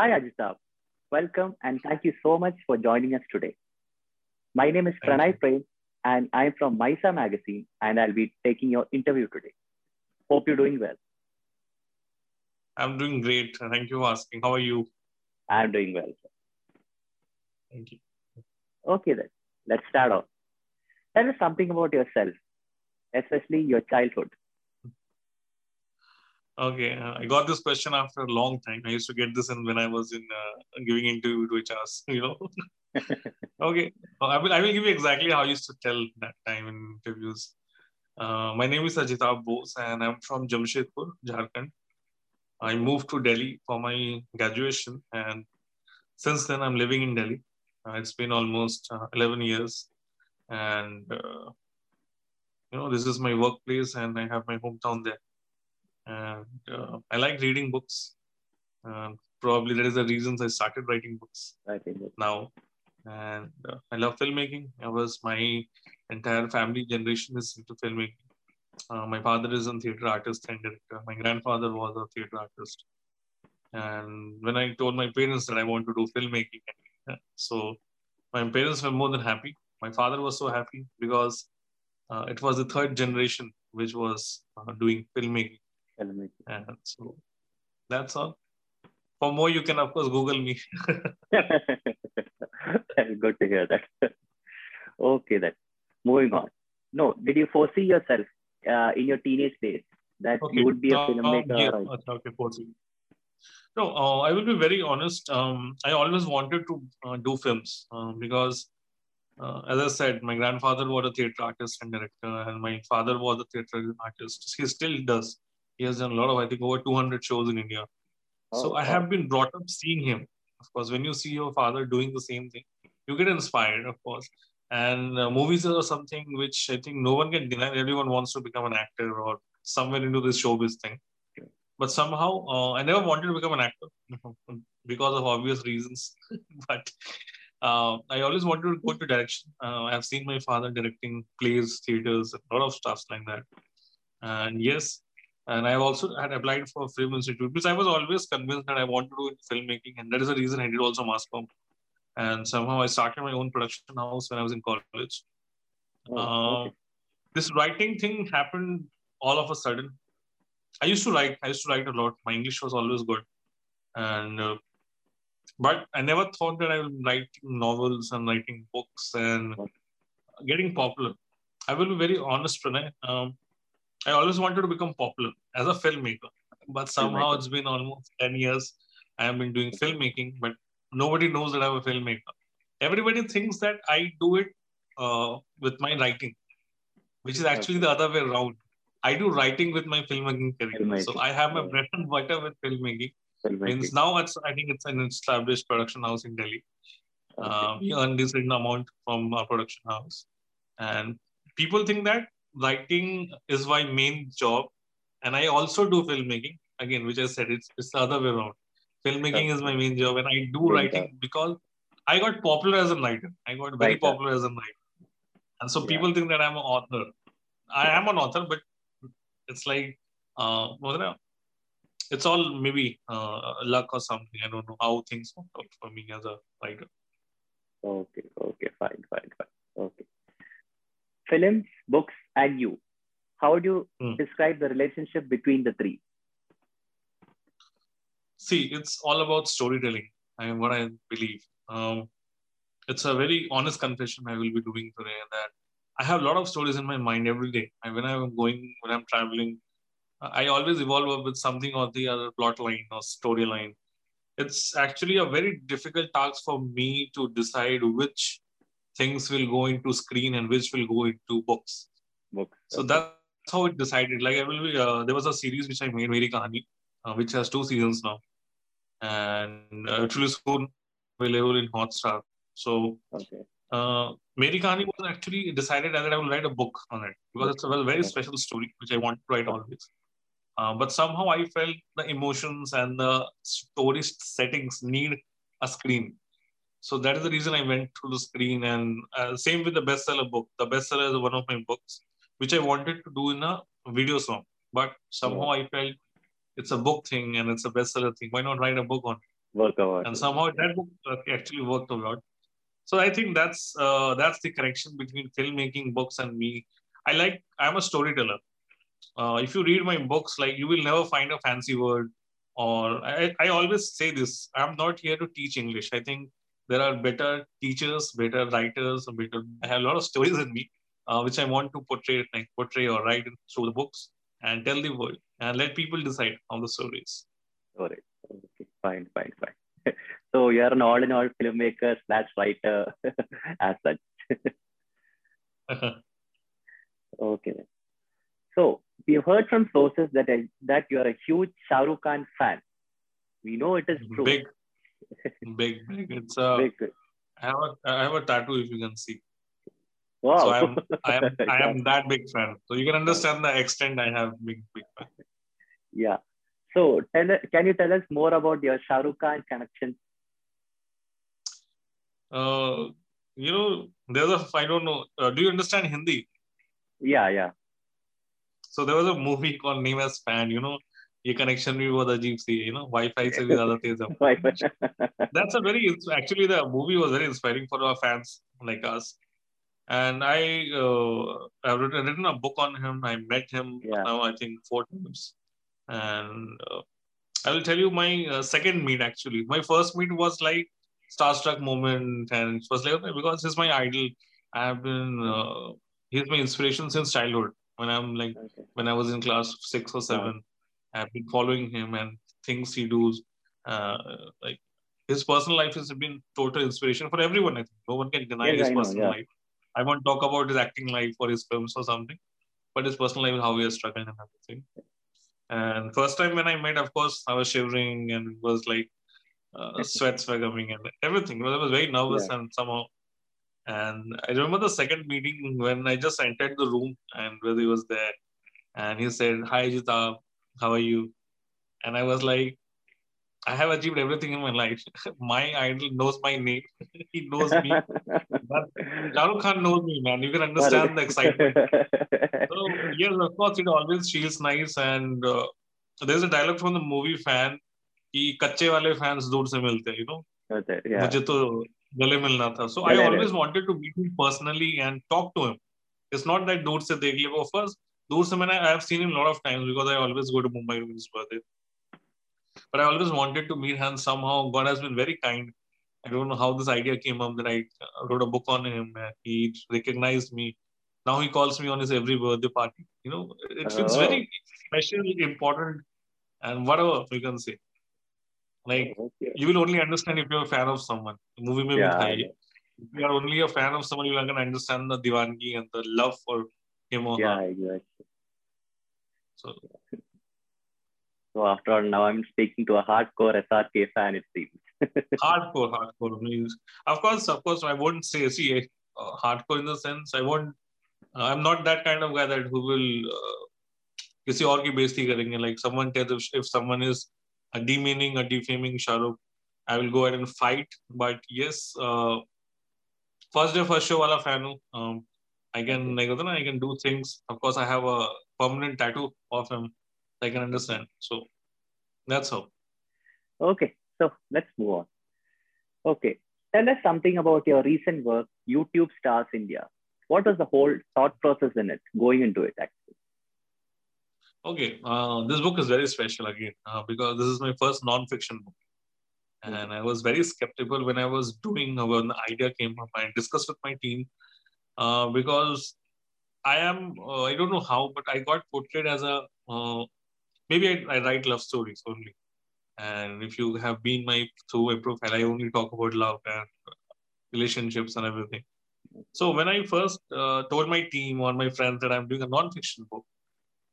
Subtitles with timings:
[0.00, 0.54] Hi, Ajitab.
[1.12, 3.54] Welcome and thank you so much for joining us today.
[4.54, 5.38] My name is Pranay.
[5.38, 5.62] Prem
[6.06, 9.52] and I'm from Maisa Magazine and I'll be taking your interview today.
[10.30, 10.94] Hope you're doing well.
[12.78, 13.58] I'm doing great.
[13.60, 14.40] Thank you for asking.
[14.42, 14.86] How are you?
[15.50, 16.14] I'm doing well.
[17.70, 17.98] Thank you.
[18.88, 19.28] Okay, then
[19.68, 20.24] let's start off.
[21.14, 22.32] Tell us something about yourself,
[23.14, 24.30] especially your childhood.
[26.60, 28.82] Okay, uh, I got this question after a long time.
[28.84, 32.02] I used to get this in when I was in uh, giving interview to HRs,
[32.08, 32.36] you know.
[33.68, 36.34] okay, Uh, I will I will give you exactly how I used to tell that
[36.46, 37.54] time in interviews.
[38.18, 41.70] Uh, my name is Ajitab Bose and I'm from Jamshedpur, Jharkhand.
[42.60, 45.46] I moved to Delhi for my graduation and
[46.16, 47.40] since then I'm living in Delhi.
[47.86, 49.88] Uh, it's been almost uh, 11 years
[50.50, 51.48] and uh,
[52.70, 55.22] you know this is my workplace and I have my hometown there.
[56.06, 58.14] And uh, I like reading books.
[58.84, 61.56] Um, probably that is the reasons I started writing books
[62.18, 62.50] now.
[63.06, 64.68] And uh, I love filmmaking.
[64.82, 65.62] I was my
[66.10, 68.16] entire family generation is into filmmaking.
[68.88, 71.00] Uh, my father is a theater artist and director.
[71.06, 72.84] My grandfather was a theater artist.
[73.72, 76.62] And when I told my parents that I want to do filmmaking,
[77.10, 77.74] uh, so
[78.32, 79.56] my parents were more than happy.
[79.80, 81.46] My father was so happy because
[82.10, 85.58] uh, it was the third generation which was uh, doing filmmaking.
[86.46, 87.16] And so
[87.88, 88.38] that's all.
[89.18, 90.58] For more, you can of course Google me.
[93.20, 93.82] Good to hear that.
[95.00, 95.52] okay, then
[96.04, 96.48] moving on.
[96.92, 98.26] No, did you foresee yourself
[98.68, 99.82] uh, in your teenage days
[100.20, 101.58] that you would be a uh, filmmaker?
[101.58, 102.64] yeah, or- okay, okay.
[103.76, 105.30] No, uh, I will be very honest.
[105.30, 108.68] Um, I always wanted to uh, do films uh, because,
[109.40, 113.18] uh, as I said, my grandfather was a theater artist and director, and my father
[113.18, 114.54] was a theater artist.
[114.58, 115.38] He still does.
[115.80, 117.84] He has done a lot of, I think, over 200 shows in India.
[118.52, 118.88] So Oh, I wow.
[118.94, 120.26] have been brought up seeing him.
[120.60, 122.64] Of course, when you see your father doing the same thing,
[123.06, 124.28] you get inspired, of course.
[124.70, 127.70] And uh, movies are something which I think no one can deny.
[127.74, 130.98] Everyone wants to become an actor or somewhere into this showbiz thing.
[131.78, 133.88] But somehow, uh, I never wanted to become an actor
[134.92, 136.14] because of obvious reasons.
[136.68, 136.90] but
[137.62, 139.50] uh, I always wanted to go to direction.
[139.64, 143.44] Uh, I have seen my father directing plays, theaters, a lot of stuff like that.
[144.22, 145.00] And yes,
[145.46, 148.84] and I also had applied for Film Institute because I was always convinced that I
[148.84, 151.46] want to do filmmaking, and that is the reason I did also mass comm.
[152.16, 155.24] And somehow I started my own production house when I was in college.
[156.10, 156.74] Oh, Uh, okay.
[157.34, 158.84] This writing thing happened
[159.20, 159.90] all of a sudden.
[160.82, 161.38] I used to write.
[161.42, 162.14] I used to write a lot.
[162.24, 163.22] My English was always good,
[163.94, 164.56] and uh,
[165.58, 169.54] but I never thought that I would write novels and writing books and
[170.46, 171.12] getting popular.
[171.68, 172.90] I will be very honest, Pranay.
[173.02, 173.36] Um,
[174.06, 176.30] I always wanted to become popular as a filmmaker,
[176.68, 177.38] but somehow Filmmaker.
[177.38, 178.74] it's been almost 10 years
[179.18, 180.52] I have been doing filmmaking, but
[180.92, 182.34] nobody knows that I'm a filmmaker.
[182.80, 184.46] Everybody thinks that I do it
[184.96, 186.34] uh, with my writing,
[187.22, 187.86] which is actually Okay.
[187.86, 188.56] the other way around.
[189.02, 191.02] I do writing with my filmmaking career.
[191.02, 193.12] So I have my bread and butter with filmmaking.
[193.44, 193.60] Filmmaking.
[193.60, 196.64] Means now it's I think it's an established production house in Delhi.
[197.38, 197.48] Okay.
[197.48, 200.26] Uh, we earn this certain amount from our production house,
[200.78, 201.18] and
[201.56, 204.66] people think that writing is my main job,
[205.22, 206.58] and I also do filmmaking.
[206.78, 208.54] Again, which I said, it's it's the other way around.
[209.06, 211.56] Filmmaking is my main job, and I do Main writing because
[212.06, 213.30] I got popular as a writer.
[213.46, 214.78] I got very popular as a writer,
[215.60, 215.86] and so Yeah.
[215.92, 217.04] people think that I'm an author.
[217.74, 218.60] I am an author, but
[219.48, 219.98] it's like
[220.36, 221.16] uh, what do I-
[222.14, 224.40] it's all maybe uh, luck or something.
[224.44, 226.86] I don't know how things work out for me as a writer.
[227.84, 229.52] Okay, okay, fine, fine, fine.
[229.84, 230.04] Okay.
[231.28, 232.78] Films, books, and you.
[233.42, 234.14] How would you Hmm.
[234.22, 236.00] describe the relationship between the three?
[238.48, 240.08] See, it's all about storytelling.
[240.38, 241.42] I mean what I believe.
[241.68, 242.08] Um,
[242.92, 245.50] it's a very honest confession I will be doing today that
[246.00, 247.66] I have a lot of stories in my mind every day.
[247.84, 249.58] And when I'm going, when I'm traveling,
[250.22, 253.74] I always evolve up with something or the other plot line or storyline.
[254.38, 258.40] It's actually a very difficult task for me to decide which
[258.96, 261.88] things will go into screen and which will go into books.
[262.32, 262.56] Books.
[262.68, 263.12] So that's
[263.50, 264.22] how it decided.
[264.22, 266.64] Like I will be, uh, there was a series which I made, Meri Kahani,
[267.04, 268.18] uh, which has two seasons now,
[269.02, 270.68] and uh, it will soon
[271.18, 272.22] available in Hotstar.
[272.54, 273.42] So Okay.
[273.72, 277.54] uh, Meri Kahani was actually decided that I will write a book on it because
[277.54, 279.88] it's a well, very special story which I want to write always.
[280.58, 285.16] Uh, but somehow I felt the emotions and the story settings need
[285.62, 286.14] a screen.
[286.80, 288.64] So that is the reason I went to the screen.
[288.64, 290.48] And uh, same with the bestseller book.
[290.58, 292.02] The bestseller is one of my books,
[292.40, 294.42] which I wanted to do in a video song.
[294.72, 295.94] But somehow I felt
[296.56, 298.28] it's a book thing and it's a bestseller thing.
[298.30, 299.30] Why not write a book on it?
[299.54, 300.06] work out.
[300.06, 300.88] And somehow that book
[301.28, 302.18] actually worked a lot.
[302.84, 306.66] So I think that's uh, that's the connection between filmmaking, books, and me.
[307.06, 308.38] I like I'm a storyteller.
[309.16, 312.10] Uh, if you read my books, like you will never find a fancy word.
[312.56, 315.90] Or I, I always say this: I'm not here to teach English.
[315.92, 316.30] I think
[316.68, 319.42] there are better teachers, better writers, better.
[319.62, 320.70] I have a lot of stories in me,
[321.10, 324.10] uh, which I want to portray, like portray or write through the books
[324.42, 327.26] and tell the world and let people decide on the stories.
[327.78, 327.98] All right.
[328.32, 328.66] Okay.
[328.82, 329.06] Fine.
[329.14, 329.32] Fine.
[329.40, 329.94] Fine.
[330.32, 332.94] so you are an all-in-all filmmaker slash writer
[333.60, 333.98] as such.
[337.20, 337.54] okay.
[338.54, 342.26] So we've heard from sources that I, that you are a huge Shah Rukh Khan
[342.38, 342.60] fan.
[343.42, 344.24] We know it is true.
[344.24, 344.44] Big,
[345.56, 346.10] big, big.
[346.10, 346.58] It's a.
[346.58, 346.90] Big.
[347.42, 349.22] I have a I have a tattoo if you can see.
[350.21, 350.37] Wow.
[350.37, 352.55] So I'm I am I am that big fan.
[352.65, 355.07] So you can understand the extent I have big big fan.
[355.93, 356.17] Yeah.
[356.73, 359.95] So tell can you tell us more about your Shah Rukh Khan connection?
[362.31, 362.89] Uh,
[363.35, 365.05] you know, there's a I don't know.
[365.17, 366.27] Uh, do you understand Hindi?
[366.99, 367.51] Yeah, yeah.
[368.69, 370.49] So there was a movie called Name as Fan.
[370.49, 370.79] You know,
[371.27, 374.07] ये connection भी बहुत अजीब सी you know Wi-Fi से भी ज़्यादा तेज है.
[375.33, 379.17] That's a very actually the movie was very inspiring for our fans like us
[379.90, 383.04] and I uh, I've written, written, a book on him.
[383.04, 384.02] I met him yeah.
[384.04, 385.34] now I think four times,
[385.88, 386.80] and uh,
[387.44, 389.44] I will tell you my uh, second meet actually.
[389.46, 390.68] My first meet was like
[391.18, 394.08] starstruck moment, and it was like because he's my idol.
[394.54, 395.72] I have been uh,
[396.10, 397.50] he's my inspiration since childhood.
[397.76, 398.68] When I'm like okay.
[398.74, 400.40] when I was in class six or seven,
[400.94, 401.02] yeah.
[401.02, 402.16] I've been following him and
[402.46, 403.22] things he does.
[403.64, 403.98] Uh,
[404.40, 404.60] like
[405.08, 407.54] his personal life has been total inspiration for everyone.
[407.54, 409.10] I think no one can deny yes, his personal yeah.
[409.10, 409.26] life
[409.76, 412.18] I won't talk about his acting life or his films or something,
[412.74, 414.64] but his personal life, how he is struggling and everything.
[415.48, 418.88] And first time when I met, of course, I was shivering and was like
[419.54, 421.44] uh, sweats were coming and everything.
[421.44, 422.36] I was very nervous yeah.
[422.36, 422.84] and somehow.
[423.66, 427.84] And I remember the second meeting when I just entered the room and he was
[427.88, 428.12] there,
[428.74, 430.16] and he said, "Hi, Jita,
[430.60, 431.12] how are you?"
[431.84, 432.58] And I was like,
[433.47, 434.83] I have achieved everything in my life.
[435.19, 436.63] my idol knows my name.
[437.13, 437.71] he knows me.
[438.53, 438.63] but
[439.15, 440.23] Shahrukh Khan knows me, man.
[440.23, 441.55] You can understand the excitement.
[442.53, 444.77] so, yes, of course, it always feels nice.
[444.77, 445.45] And uh,
[446.01, 447.59] there's a dialogue from the movie fan
[448.15, 450.17] कि कच्चे वाले fans दूर से मिलते हैं you know
[450.51, 451.33] मुझे तो
[452.01, 455.55] गले मिलना था सो I always wanted to meet him personally and talk to him
[456.13, 459.11] it's not that दूर से देख लिया फर्स्ट दूर से मैंने I have seen him
[459.17, 461.39] lot of times because I always go to Mumbai to his birthday
[462.72, 463.96] but I always wanted to meet him.
[463.96, 465.52] Somehow, God has been very kind.
[466.06, 468.64] I don't know how this idea came up that I uh, wrote a book on
[468.64, 468.94] him.
[469.22, 470.56] He recognized me.
[471.06, 472.86] Now he calls me on his every birthday party.
[473.04, 473.76] You know, it oh.
[473.76, 474.00] feels oh.
[474.00, 474.28] very
[474.66, 475.82] special, important,
[476.42, 477.58] and whatever you can say.
[478.66, 479.32] Like okay.
[479.34, 481.16] you will only understand if you're a fan of someone.
[481.36, 482.30] The movie may yeah, be
[482.78, 485.66] If you are only a fan of someone, you're not gonna understand the divangi and
[485.72, 486.44] the love for
[486.90, 487.48] him or yeah, her.
[487.48, 488.06] exactly.
[489.36, 489.54] So
[491.35, 494.49] so after all, now I'm speaking to a hardcore SRK fan, it seems.
[495.23, 496.55] hardcore, hardcore means,
[496.87, 500.55] of course, of course, I won't say see uh, hardcore in the sense I won't.
[501.13, 503.45] Uh, I'm not that kind of guy that who will uh,
[504.27, 507.11] किसी और की बेइज्जती करेंगे like someone tells if, if someone is
[507.53, 509.15] a demeaning or defaming Shahrukh
[509.67, 512.19] I will go ahead and fight but yes uh,
[513.33, 515.05] first day first show wala fan हूँ um,
[515.53, 518.07] I can like I can do things of course I have a
[518.39, 519.69] permanent tattoo of him
[520.22, 520.86] I can understand.
[520.98, 521.24] So
[522.06, 522.48] that's how.
[523.40, 524.86] Okay, so let's move on.
[525.86, 526.18] Okay,
[526.54, 529.66] tell us something about your recent work, YouTube Stars India.
[530.08, 532.96] What was the whole thought process in it, going into it actually?
[534.44, 538.40] Okay, uh, this book is very special again uh, because this is my first non-fiction
[538.44, 538.54] book.
[539.44, 539.54] Hmm.
[539.54, 542.88] And I was very skeptical when I was doing uh, when the idea came up.
[542.94, 544.06] I discussed with my team
[544.78, 545.74] uh, because
[546.44, 549.84] I am uh, I don't know how, but I got portrayed as a uh,
[550.50, 552.14] maybe I, I write love stories only.
[552.78, 556.46] And if you have been my through my profile, I only talk about love and
[557.32, 558.42] relationships and everything.
[559.12, 562.26] So when I first uh, told my team or my friends that I'm doing a
[562.26, 563.04] non-fiction book,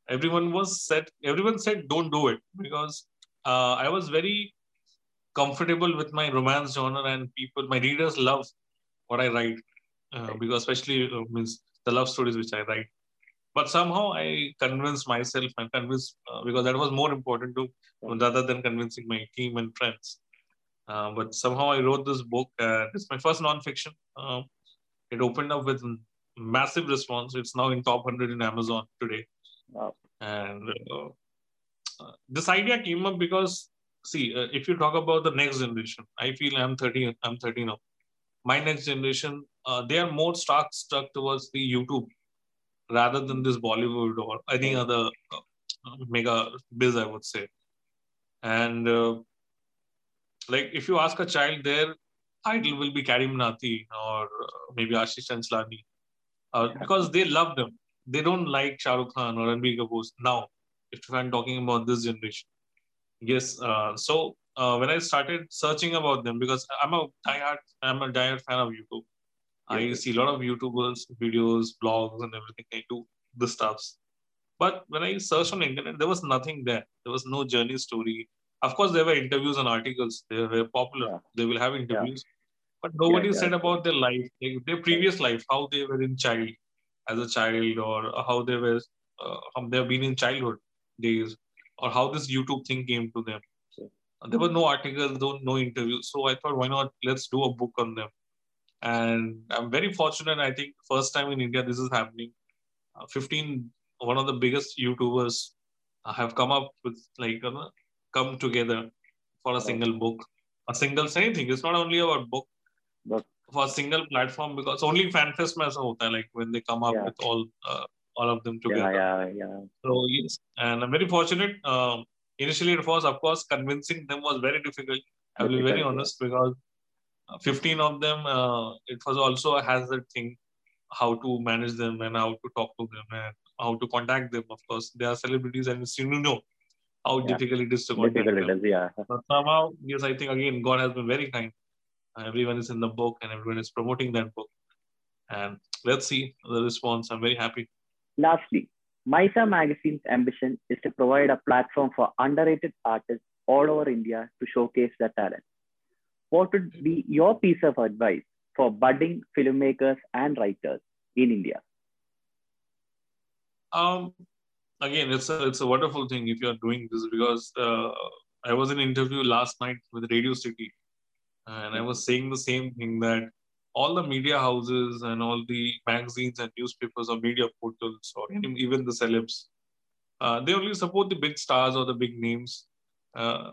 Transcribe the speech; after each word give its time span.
everyone 0.08 0.52
was 0.52 0.82
said 0.82 1.08
everyone 1.24 1.58
said 1.58 1.88
don't 1.88 2.10
do 2.10 2.28
it 2.28 2.40
because 2.56 3.06
uh, 3.44 3.74
I 3.74 3.88
was 3.88 4.08
very 4.08 4.54
comfortable 5.34 5.96
with 5.96 6.12
my 6.12 6.30
romance 6.32 6.74
genre 6.74 7.02
and 7.04 7.34
people 7.34 7.66
my 7.68 7.78
readers 7.78 8.16
love 8.18 8.46
what 9.08 9.20
I 9.20 9.28
write 9.28 9.58
uh, 10.12 10.34
because 10.38 10.62
especially 10.62 11.10
uh, 11.12 11.24
means 11.30 11.60
the 11.84 11.92
love 11.92 12.08
stories 12.08 12.36
which 12.36 12.52
I 12.52 12.62
write. 12.62 12.86
But 13.58 13.68
somehow 13.68 14.12
I 14.12 14.52
convinced 14.60 15.08
myself 15.08 15.50
and 15.58 15.72
convinced 15.72 16.14
uh, 16.32 16.44
because 16.44 16.64
that 16.66 16.76
was 16.76 16.92
more 16.92 17.12
important 17.12 17.56
to 17.56 17.66
rather 18.24 18.42
than 18.48 18.62
convincing 18.62 19.06
my 19.08 19.20
team 19.36 19.56
and 19.56 19.76
friends. 19.76 20.20
Uh, 20.86 21.10
but 21.10 21.34
somehow 21.34 21.70
I 21.72 21.80
wrote 21.80 22.06
this 22.06 22.22
book. 22.22 22.48
Uh, 22.60 22.84
it's 22.94 23.08
my 23.10 23.18
first 23.18 23.40
nonfiction. 23.40 23.92
Uh, 24.16 24.42
it 25.10 25.20
opened 25.20 25.50
up 25.52 25.64
with 25.64 25.82
massive 26.36 26.86
response. 26.88 27.34
It's 27.34 27.56
now 27.56 27.70
in 27.70 27.82
top 27.82 28.04
100 28.04 28.30
in 28.30 28.42
Amazon 28.42 28.84
today. 29.02 29.26
Wow. 29.72 29.96
And 30.20 30.62
uh, 30.92 31.08
uh, 32.00 32.12
this 32.28 32.48
idea 32.48 32.80
came 32.80 33.06
up 33.06 33.18
because 33.18 33.70
see, 34.04 34.36
uh, 34.36 34.46
if 34.52 34.68
you 34.68 34.76
talk 34.76 34.94
about 34.94 35.24
the 35.24 35.32
next 35.32 35.58
generation, 35.58 36.04
I 36.16 36.30
feel 36.32 36.56
I'm 36.56 36.76
30, 36.76 37.16
I'm 37.24 37.38
30 37.38 37.64
now. 37.64 37.78
My 38.44 38.60
next 38.60 38.84
generation, 38.84 39.44
uh, 39.66 39.82
they 39.84 39.98
are 39.98 40.12
more 40.12 40.36
stuck 40.36 40.68
stuck 40.72 41.12
towards 41.12 41.50
the 41.50 41.72
YouTube 41.74 42.06
rather 42.90 43.20
than 43.20 43.42
this 43.42 43.58
Bollywood 43.58 44.18
or 44.18 44.40
any 44.50 44.74
other 44.74 45.10
uh, 45.32 45.96
mega 46.08 46.50
biz, 46.76 46.96
I 46.96 47.06
would 47.06 47.24
say. 47.24 47.46
And 48.42 48.88
uh, 48.88 49.16
like, 50.48 50.70
if 50.72 50.88
you 50.88 50.98
ask 50.98 51.18
a 51.20 51.26
child, 51.26 51.64
their 51.64 51.94
idol 52.44 52.78
will 52.78 52.92
be 52.92 53.02
CarryMinati 53.02 53.86
or 54.04 54.24
uh, 54.24 54.72
maybe 54.76 54.94
Ashish 54.94 55.30
Chanchlani, 55.30 55.84
uh, 56.54 56.68
because 56.80 57.10
they 57.10 57.24
love 57.24 57.56
them. 57.56 57.78
They 58.06 58.22
don't 58.22 58.46
like 58.46 58.80
Shah 58.80 58.94
Rukh 58.94 59.14
Khan 59.14 59.36
or 59.36 59.48
Ranbir 59.48 59.76
Kapoor 59.78 60.04
now. 60.20 60.46
If 60.92 61.00
I'm 61.12 61.30
talking 61.30 61.62
about 61.62 61.86
this 61.86 62.04
generation, 62.04 62.48
yes. 63.20 63.60
Uh, 63.60 63.94
so 63.96 64.36
uh, 64.56 64.78
when 64.78 64.88
I 64.88 64.98
started 64.98 65.46
searching 65.50 65.94
about 65.96 66.24
them, 66.24 66.38
because 66.38 66.66
I'm 66.82 66.94
a 66.94 67.06
diehard, 67.26 67.58
I'm 67.82 68.00
a 68.00 68.08
diehard 68.08 68.40
fan 68.42 68.58
of 68.58 68.68
YouTube. 68.68 69.02
I 69.70 69.92
see 69.92 70.12
a 70.12 70.14
lot 70.14 70.34
of 70.34 70.40
YouTubers, 70.40 71.00
videos, 71.20 71.68
blogs, 71.82 72.22
and 72.22 72.34
everything. 72.34 72.64
I 72.72 72.82
do 72.88 73.06
the 73.36 73.46
stuffs. 73.46 73.98
But 74.58 74.84
when 74.88 75.02
I 75.02 75.18
searched 75.18 75.52
on 75.52 75.60
the 75.60 75.66
internet, 75.66 75.98
there 75.98 76.08
was 76.08 76.22
nothing 76.22 76.64
there. 76.64 76.84
There 77.04 77.12
was 77.12 77.26
no 77.26 77.44
journey 77.44 77.78
story. 77.78 78.28
Of 78.62 78.74
course, 78.74 78.92
there 78.92 79.04
were 79.04 79.14
interviews 79.14 79.56
and 79.56 79.68
articles. 79.68 80.24
They 80.30 80.46
were 80.46 80.68
popular. 80.74 81.12
Yeah. 81.12 81.18
They 81.34 81.44
will 81.44 81.58
have 81.58 81.74
interviews. 81.74 82.24
Yeah. 82.24 82.34
But 82.82 82.92
nobody 82.94 83.28
yeah, 83.28 83.40
said 83.40 83.52
about 83.52 83.84
their 83.84 83.94
life, 83.94 84.28
like 84.42 84.64
their 84.66 84.78
previous 84.78 85.20
life, 85.20 85.44
how 85.50 85.68
they 85.70 85.84
were 85.84 86.02
in 86.02 86.16
child, 86.16 86.48
as 87.08 87.18
a 87.18 87.28
child, 87.28 87.78
or 87.78 88.12
how 88.26 88.42
they 88.42 88.56
were, 88.56 88.80
uh, 89.24 89.36
how 89.54 89.68
they've 89.68 89.88
been 89.88 90.04
in 90.04 90.16
childhood 90.16 90.56
days, 91.00 91.36
or 91.78 91.90
how 91.90 92.10
this 92.10 92.30
YouTube 92.30 92.66
thing 92.66 92.86
came 92.86 93.12
to 93.16 93.22
them. 93.22 93.40
There 94.28 94.40
were 94.40 94.50
no 94.50 94.64
articles, 94.64 95.18
no, 95.20 95.38
no 95.42 95.58
interviews. 95.58 96.10
So 96.10 96.26
I 96.26 96.34
thought, 96.34 96.56
why 96.56 96.66
not? 96.66 96.92
Let's 97.04 97.28
do 97.28 97.44
a 97.44 97.54
book 97.54 97.70
on 97.78 97.94
them 97.94 98.08
and 98.82 99.42
I'm 99.50 99.70
very 99.70 99.92
fortunate. 99.92 100.38
I 100.38 100.52
think 100.52 100.74
first 100.88 101.12
time 101.12 101.32
in 101.32 101.40
India 101.40 101.62
this 101.62 101.78
is 101.78 101.90
happening. 101.92 102.32
Uh, 102.94 103.06
15, 103.10 103.70
one 103.98 104.18
of 104.18 104.26
the 104.26 104.32
biggest 104.34 104.78
YouTubers 104.78 105.50
uh, 106.04 106.12
have 106.12 106.34
come 106.34 106.52
up 106.52 106.70
with 106.84 106.98
like 107.18 107.42
come 108.14 108.38
together 108.38 108.90
for 109.42 109.56
a 109.56 109.60
single 109.60 109.98
book, 109.98 110.24
a 110.68 110.74
single 110.74 111.08
thing. 111.08 111.34
It's 111.36 111.62
not 111.62 111.74
only 111.74 111.98
about 111.98 112.30
book, 112.30 112.46
but 113.04 113.24
for 113.52 113.64
a 113.64 113.68
single 113.68 114.06
platform 114.06 114.56
because 114.56 114.82
only 114.82 115.10
FanFest 115.10 115.56
mein 115.56 115.68
aisa 115.68 115.96
hai, 116.00 116.08
like 116.08 116.28
when 116.32 116.52
they 116.52 116.60
come 116.60 116.82
up 116.82 116.94
yeah. 116.94 117.04
with 117.04 117.14
all 117.22 117.46
uh, 117.68 117.84
all 118.16 118.30
of 118.30 118.42
them 118.44 118.60
together. 118.60 118.92
Yeah, 118.92 119.26
yeah, 119.26 119.32
yeah. 119.40 119.60
So 119.84 120.06
yes, 120.08 120.38
and 120.58 120.82
I'm 120.84 120.90
very 120.90 121.08
fortunate. 121.08 121.56
Um, 121.64 122.04
initially, 122.38 122.72
it 122.72 122.86
was 122.86 123.04
of 123.04 123.20
course 123.20 123.44
convincing 123.44 124.06
them 124.08 124.22
was 124.22 124.40
very 124.40 124.62
difficult. 124.62 125.00
I 125.38 125.44
will 125.44 125.56
be 125.58 125.62
very 125.62 125.82
honest 125.82 126.18
because 126.20 126.54
15 127.40 127.80
of 127.80 128.00
them, 128.00 128.24
uh, 128.26 128.72
it 128.86 129.00
was 129.06 129.16
also 129.16 129.56
a 129.56 129.62
hazard 129.62 130.04
thing 130.14 130.36
how 130.90 131.14
to 131.14 131.40
manage 131.40 131.74
them 131.74 132.00
and 132.00 132.16
how 132.16 132.30
to 132.30 132.50
talk 132.56 132.70
to 132.78 132.88
them 132.92 133.04
and 133.12 133.34
how 133.60 133.74
to 133.76 133.86
contact 133.88 134.32
them. 134.32 134.44
Of 134.50 134.60
course, 134.68 134.90
they 134.90 135.04
are 135.04 135.16
celebrities 135.16 135.66
and 135.66 135.86
you 135.98 136.06
know 136.06 136.40
how 137.04 137.18
yeah. 137.18 137.26
difficult 137.26 137.60
it 137.60 137.72
is 137.72 137.86
to 137.86 137.94
contact 137.94 138.14
difficult 138.14 138.46
them. 138.46 138.50
It 138.50 138.64
is, 138.64 138.70
yeah. 138.70 138.88
But 139.08 139.20
somehow, 139.30 139.70
yes, 139.84 140.02
I 140.02 140.14
think 140.14 140.30
again, 140.30 140.62
God 140.62 140.80
has 140.80 140.92
been 140.92 141.06
very 141.06 141.30
kind. 141.30 141.52
Everyone 142.18 142.58
is 142.58 142.70
in 142.70 142.80
the 142.80 142.88
book 142.88 143.18
and 143.22 143.30
everyone 143.30 143.58
is 143.58 143.70
promoting 143.70 144.12
that 144.12 144.34
book. 144.34 144.48
And 145.30 145.58
let's 145.84 146.06
see 146.06 146.34
the 146.48 146.62
response. 146.62 147.10
I'm 147.10 147.20
very 147.20 147.36
happy. 147.36 147.68
Lastly, 148.16 148.68
Mysa 149.06 149.46
Magazine's 149.46 150.00
ambition 150.10 150.58
is 150.68 150.78
to 150.82 150.90
provide 150.90 151.30
a 151.30 151.40
platform 151.46 151.90
for 151.94 152.10
underrated 152.18 152.72
artists 152.84 153.24
all 153.46 153.70
over 153.70 153.88
India 153.88 154.28
to 154.40 154.46
showcase 154.52 154.90
their 154.98 155.12
talent 155.16 155.42
what 156.30 156.52
would 156.52 156.72
be 156.82 157.04
your 157.08 157.38
piece 157.38 157.62
of 157.62 157.78
advice 157.78 158.22
for 158.56 158.70
budding 158.70 159.22
filmmakers 159.36 159.96
and 160.14 160.36
writers 160.36 160.80
in 161.16 161.30
India? 161.30 161.60
Um, 163.72 164.14
again, 164.80 165.12
it's 165.12 165.28
a 165.28 165.46
it's 165.46 165.60
a 165.60 165.66
wonderful 165.66 166.08
thing 166.08 166.28
if 166.28 166.40
you 166.40 166.48
are 166.48 166.58
doing 166.62 166.88
this 166.90 167.06
because 167.10 167.52
uh, 167.58 167.90
I 168.44 168.52
was 168.52 168.70
in 168.70 168.78
an 168.78 168.88
interview 168.88 169.22
last 169.22 169.60
night 169.60 169.76
with 169.92 170.10
Radio 170.10 170.34
City, 170.34 170.72
and 171.46 171.74
I 171.74 171.80
was 171.80 172.04
saying 172.04 172.30
the 172.30 172.36
same 172.36 172.72
thing 172.74 172.98
that 173.00 173.28
all 173.74 173.94
the 173.94 174.02
media 174.02 174.38
houses 174.38 175.02
and 175.02 175.22
all 175.22 175.44
the 175.48 175.72
magazines 175.86 176.38
and 176.38 176.50
newspapers 176.58 177.08
or 177.08 177.20
media 177.20 177.44
portals 177.60 178.12
or 178.16 178.26
even 178.32 178.84
the 178.84 178.92
celebs, 178.92 179.44
uh, 180.20 180.40
they 180.40 180.54
only 180.54 180.74
support 180.74 181.08
the 181.10 181.16
big 181.16 181.38
stars 181.38 181.76
or 181.76 181.84
the 181.84 181.94
big 181.94 182.18
names. 182.18 182.66
Uh, 183.14 183.50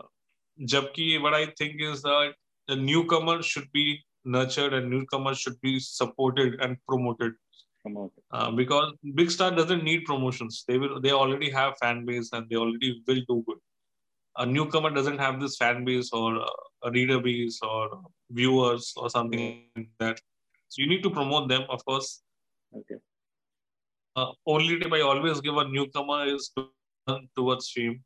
Jabki, 0.62 1.20
what 1.22 1.34
I 1.34 1.46
think 1.58 1.80
is 1.80 2.02
that 2.02 2.32
the 2.68 2.76
newcomer 2.76 3.42
should 3.42 3.70
be 3.72 4.04
nurtured 4.24 4.74
and 4.74 4.90
newcomers 4.90 5.38
should 5.38 5.60
be 5.60 5.78
supported 5.78 6.60
and 6.60 6.76
promoted. 6.88 7.32
Uh, 8.32 8.50
because 8.50 8.92
big 9.14 9.30
star 9.30 9.52
doesn't 9.52 9.84
need 9.84 10.04
promotions. 10.04 10.64
They 10.66 10.76
will. 10.76 11.00
They 11.00 11.12
already 11.12 11.50
have 11.50 11.78
fan 11.78 12.04
base 12.04 12.30
and 12.32 12.48
they 12.50 12.56
already 12.56 13.02
will 13.06 13.22
do 13.28 13.44
good. 13.46 13.58
A 14.38 14.44
newcomer 14.44 14.90
doesn't 14.90 15.18
have 15.18 15.40
this 15.40 15.56
fan 15.56 15.84
base 15.84 16.10
or 16.12 16.44
a 16.82 16.90
reader 16.90 17.20
base 17.20 17.60
or 17.62 18.02
viewers 18.30 18.92
or 18.96 19.08
something 19.08 19.62
like 19.76 19.88
that. 20.00 20.20
So 20.68 20.82
you 20.82 20.88
need 20.88 21.04
to 21.04 21.10
promote 21.10 21.48
them, 21.48 21.62
of 21.70 21.84
course. 21.84 22.22
Okay. 22.74 22.96
Uh, 24.16 24.32
only 24.46 24.78
tip 24.80 24.92
I 24.92 25.02
always 25.02 25.40
give 25.40 25.56
a 25.56 25.68
newcomer 25.68 26.26
is 26.26 26.50
to 26.56 26.68
run 27.06 27.28
towards 27.36 27.70
fame. 27.70 28.02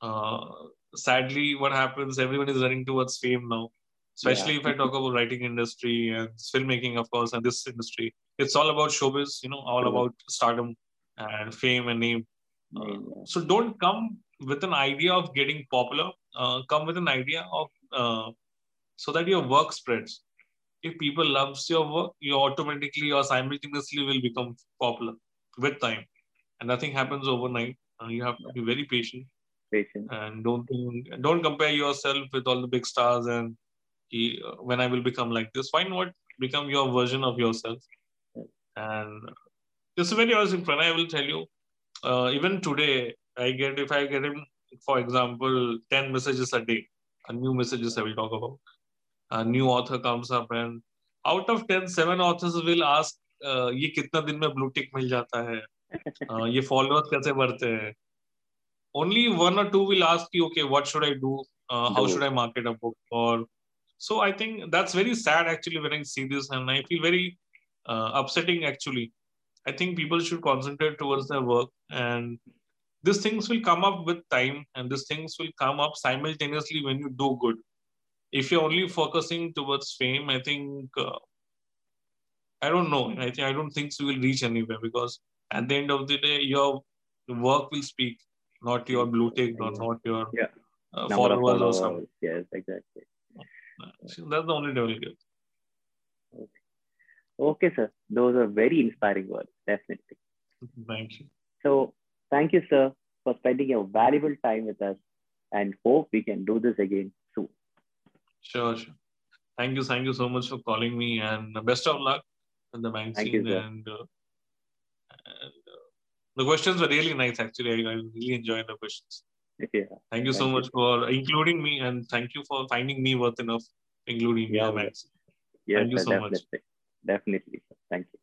Uh, 0.00 0.46
sadly, 0.96 1.54
what 1.54 1.72
happens, 1.72 2.18
everyone 2.18 2.48
is 2.48 2.62
running 2.62 2.84
towards 2.84 3.18
fame 3.18 3.48
now. 3.48 3.70
Especially 4.16 4.54
yeah. 4.54 4.60
if 4.60 4.66
I 4.66 4.74
talk 4.74 4.94
about 4.94 5.12
writing 5.12 5.42
industry 5.42 6.10
and 6.10 6.28
filmmaking, 6.38 6.98
of 6.98 7.10
course, 7.10 7.32
and 7.32 7.44
this 7.44 7.66
industry. 7.66 8.14
It's 8.38 8.54
all 8.54 8.70
about 8.70 8.90
showbiz, 8.90 9.42
you 9.42 9.48
know, 9.48 9.58
all 9.58 9.88
about 9.88 10.14
stardom 10.28 10.74
and 11.18 11.54
fame 11.54 11.88
and 11.88 11.98
name. 11.98 12.26
Uh, 12.76 12.96
so 13.24 13.44
don't 13.44 13.78
come 13.80 14.18
with 14.46 14.62
an 14.62 14.72
idea 14.72 15.12
of 15.12 15.34
getting 15.34 15.64
popular. 15.70 16.10
Uh, 16.36 16.62
come 16.68 16.86
with 16.86 16.96
an 16.96 17.08
idea 17.08 17.44
of 17.52 17.68
uh, 17.92 18.30
so 18.96 19.12
that 19.12 19.26
your 19.26 19.46
work 19.46 19.72
spreads. 19.72 20.22
If 20.82 20.98
people 20.98 21.26
loves 21.26 21.68
your 21.70 21.90
work, 21.92 22.12
you 22.20 22.34
automatically 22.34 23.10
or 23.10 23.24
simultaneously 23.24 24.04
will 24.04 24.20
become 24.20 24.56
popular 24.80 25.14
with 25.58 25.80
time, 25.80 26.04
and 26.60 26.68
nothing 26.68 26.92
happens 26.92 27.26
overnight. 27.26 27.76
Uh, 28.02 28.08
you 28.08 28.22
have 28.22 28.36
to 28.38 28.52
be 28.52 28.60
very 28.60 28.84
patient 28.84 29.26
patient 29.74 30.08
and 30.18 30.44
don't 30.44 30.66
think, 30.66 31.08
don't 31.26 31.42
compare 31.42 31.70
yourself 31.70 32.28
with 32.32 32.46
all 32.46 32.60
the 32.60 32.72
big 32.76 32.86
stars 32.92 33.26
and 33.26 33.56
he, 34.08 34.22
when 34.60 34.80
I 34.80 34.86
will 34.86 35.02
become 35.02 35.30
like 35.30 35.50
this. 35.54 35.68
Why 35.70 35.84
not 35.84 36.12
become 36.46 36.70
your 36.76 36.86
version 36.92 37.24
of 37.24 37.38
yourself? 37.38 37.78
And 38.76 39.30
this 39.96 40.08
is 40.08 40.12
very 40.12 40.34
honest 40.34 40.54
in 40.54 40.64
front. 40.64 40.80
I 40.80 40.92
will 40.92 41.06
tell 41.16 41.28
you. 41.34 41.44
Uh, 42.02 42.30
even 42.34 42.60
today, 42.60 43.14
I 43.36 43.52
get 43.52 43.78
if 43.78 43.92
I 43.92 44.06
get 44.06 44.24
him, 44.24 44.44
for 44.86 44.98
example, 44.98 45.78
ten 45.90 46.12
messages 46.12 46.52
a 46.52 46.60
day, 46.60 46.86
a 47.28 47.32
new 47.32 47.54
messages 47.54 47.96
I 47.96 48.02
will 48.02 48.14
talk 48.14 48.32
about. 48.32 48.58
A 49.30 49.44
new 49.44 49.68
author 49.68 49.98
comes 49.98 50.30
up 50.30 50.50
and 50.50 50.82
out 51.26 51.48
of 51.48 51.66
10, 51.68 51.88
seven 51.88 52.20
authors 52.20 52.54
will 52.54 52.84
ask, 52.84 53.14
uh, 53.44 53.70
ये 53.72 53.88
कितना 53.98 54.20
दिन 54.26 54.36
में 54.40 54.48
blue 54.56 54.70
tick 54.76 54.90
मिल 54.94 55.08
जाता 55.08 55.42
है 55.50 55.60
uh, 56.30 56.46
ये 56.56 56.62
followers 56.68 57.08
कैसे 57.12 57.32
बढ़ते 57.32 57.66
हैं 57.66 57.92
only 58.94 59.28
one 59.28 59.58
or 59.58 59.70
two 59.70 59.84
will 59.84 60.04
ask 60.04 60.26
you, 60.32 60.46
okay, 60.46 60.62
what 60.62 60.86
should 60.86 61.04
I 61.04 61.14
do? 61.14 61.42
Uh, 61.68 61.92
how 61.92 62.06
should 62.06 62.22
I 62.22 62.28
market 62.28 62.66
a 62.66 62.74
book? 62.74 62.96
Or 63.10 63.44
so 63.98 64.20
I 64.20 64.32
think 64.32 64.70
that's 64.70 64.94
very 64.94 65.14
sad 65.14 65.46
actually 65.46 65.80
when 65.80 65.92
I 65.92 66.02
see 66.02 66.26
this, 66.26 66.50
and 66.50 66.70
I 66.70 66.82
feel 66.82 67.02
very 67.02 67.38
uh, 67.86 68.10
upsetting 68.14 68.64
actually. 68.64 69.12
I 69.66 69.72
think 69.72 69.96
people 69.96 70.20
should 70.20 70.42
concentrate 70.42 70.98
towards 70.98 71.28
their 71.28 71.40
work, 71.40 71.70
and 71.90 72.38
these 73.02 73.20
things 73.20 73.48
will 73.48 73.60
come 73.60 73.84
up 73.84 74.04
with 74.06 74.28
time, 74.28 74.64
and 74.74 74.90
these 74.90 75.06
things 75.06 75.36
will 75.38 75.52
come 75.58 75.80
up 75.80 75.92
simultaneously 75.96 76.84
when 76.84 76.98
you 76.98 77.10
do 77.10 77.38
good. 77.40 77.56
If 78.30 78.50
you're 78.50 78.62
only 78.62 78.88
focusing 78.88 79.54
towards 79.54 79.94
fame, 79.98 80.28
I 80.28 80.40
think 80.40 80.90
uh, 80.98 81.18
I 82.60 82.68
don't 82.68 82.90
know. 82.90 83.14
I 83.18 83.30
think 83.30 83.48
I 83.48 83.52
don't 83.52 83.70
think 83.70 83.98
you 83.98 84.06
will 84.06 84.18
reach 84.18 84.42
anywhere 84.42 84.78
because 84.82 85.20
at 85.50 85.68
the 85.68 85.76
end 85.76 85.90
of 85.90 86.08
the 86.08 86.18
day, 86.18 86.40
your 86.40 86.82
work 87.28 87.70
will 87.70 87.82
speak 87.82 88.18
not 88.64 88.88
your 88.88 89.06
blue 89.06 89.30
tick 89.32 89.54
or 89.60 89.72
not 89.72 90.00
your 90.04 90.26
yeah. 90.32 90.46
uh, 90.94 91.08
followers, 91.08 91.40
followers, 91.40 91.76
or 91.76 91.80
something. 91.80 92.08
Yes, 92.20 92.44
exactly. 92.52 93.02
So 94.06 94.24
that's 94.30 94.46
the 94.46 94.52
only 94.52 94.98
gives. 94.98 95.24
Okay. 96.34 96.46
okay, 97.38 97.72
sir. 97.76 97.90
Those 98.10 98.36
are 98.36 98.46
very 98.46 98.80
inspiring 98.80 99.28
words, 99.28 99.50
definitely. 99.66 100.16
Thank 100.88 101.20
you. 101.20 101.26
So, 101.62 101.94
thank 102.30 102.52
you, 102.52 102.62
sir, 102.70 102.92
for 103.24 103.34
spending 103.38 103.70
your 103.70 103.84
valuable 103.84 104.34
time 104.44 104.66
with 104.66 104.80
us 104.82 104.96
and 105.52 105.74
hope 105.84 106.08
we 106.12 106.22
can 106.22 106.44
do 106.44 106.60
this 106.60 106.78
again 106.78 107.12
soon. 107.34 107.48
Sure, 108.40 108.76
sure. 108.76 108.94
Thank 109.58 109.76
you. 109.76 109.84
Thank 109.84 110.04
you 110.04 110.12
so 110.12 110.28
much 110.28 110.48
for 110.48 110.58
calling 110.58 110.96
me 110.98 111.20
and 111.20 111.56
best 111.64 111.86
of 111.86 112.00
luck 112.00 112.22
in 112.74 112.82
the 112.82 112.90
magazine. 112.90 113.46
You, 113.46 113.56
and, 113.56 113.88
uh, 113.88 113.92
and 113.92 114.08
the 116.36 116.44
questions 116.44 116.80
were 116.80 116.88
really 116.88 117.14
nice, 117.14 117.38
actually. 117.40 117.70
I, 117.70 117.90
I 117.90 117.94
really 117.94 118.34
enjoyed 118.34 118.66
the 118.68 118.76
questions. 118.76 119.22
Yeah. 119.72 119.84
Thank 120.10 120.26
you 120.26 120.32
so 120.32 120.40
Thank 120.40 120.48
you. 120.48 120.54
much 120.54 120.68
for 120.72 121.08
including 121.08 121.62
me, 121.62 121.78
and 121.80 122.06
thank 122.08 122.34
you 122.34 122.42
for 122.48 122.66
finding 122.68 123.02
me 123.02 123.14
worth 123.14 123.38
enough 123.38 123.64
including 124.06 124.50
me 124.50 124.58
Yeah, 124.58 124.66
yeah. 124.66 124.72
magazine. 124.72 125.10
Yes, 125.66 125.78
Thank 125.80 125.92
you 125.92 125.98
so 125.98 126.20
much. 126.20 126.32
definitely. 126.32 126.60
Definitely. 127.06 127.62
Thank 127.90 128.06
you. 128.12 128.18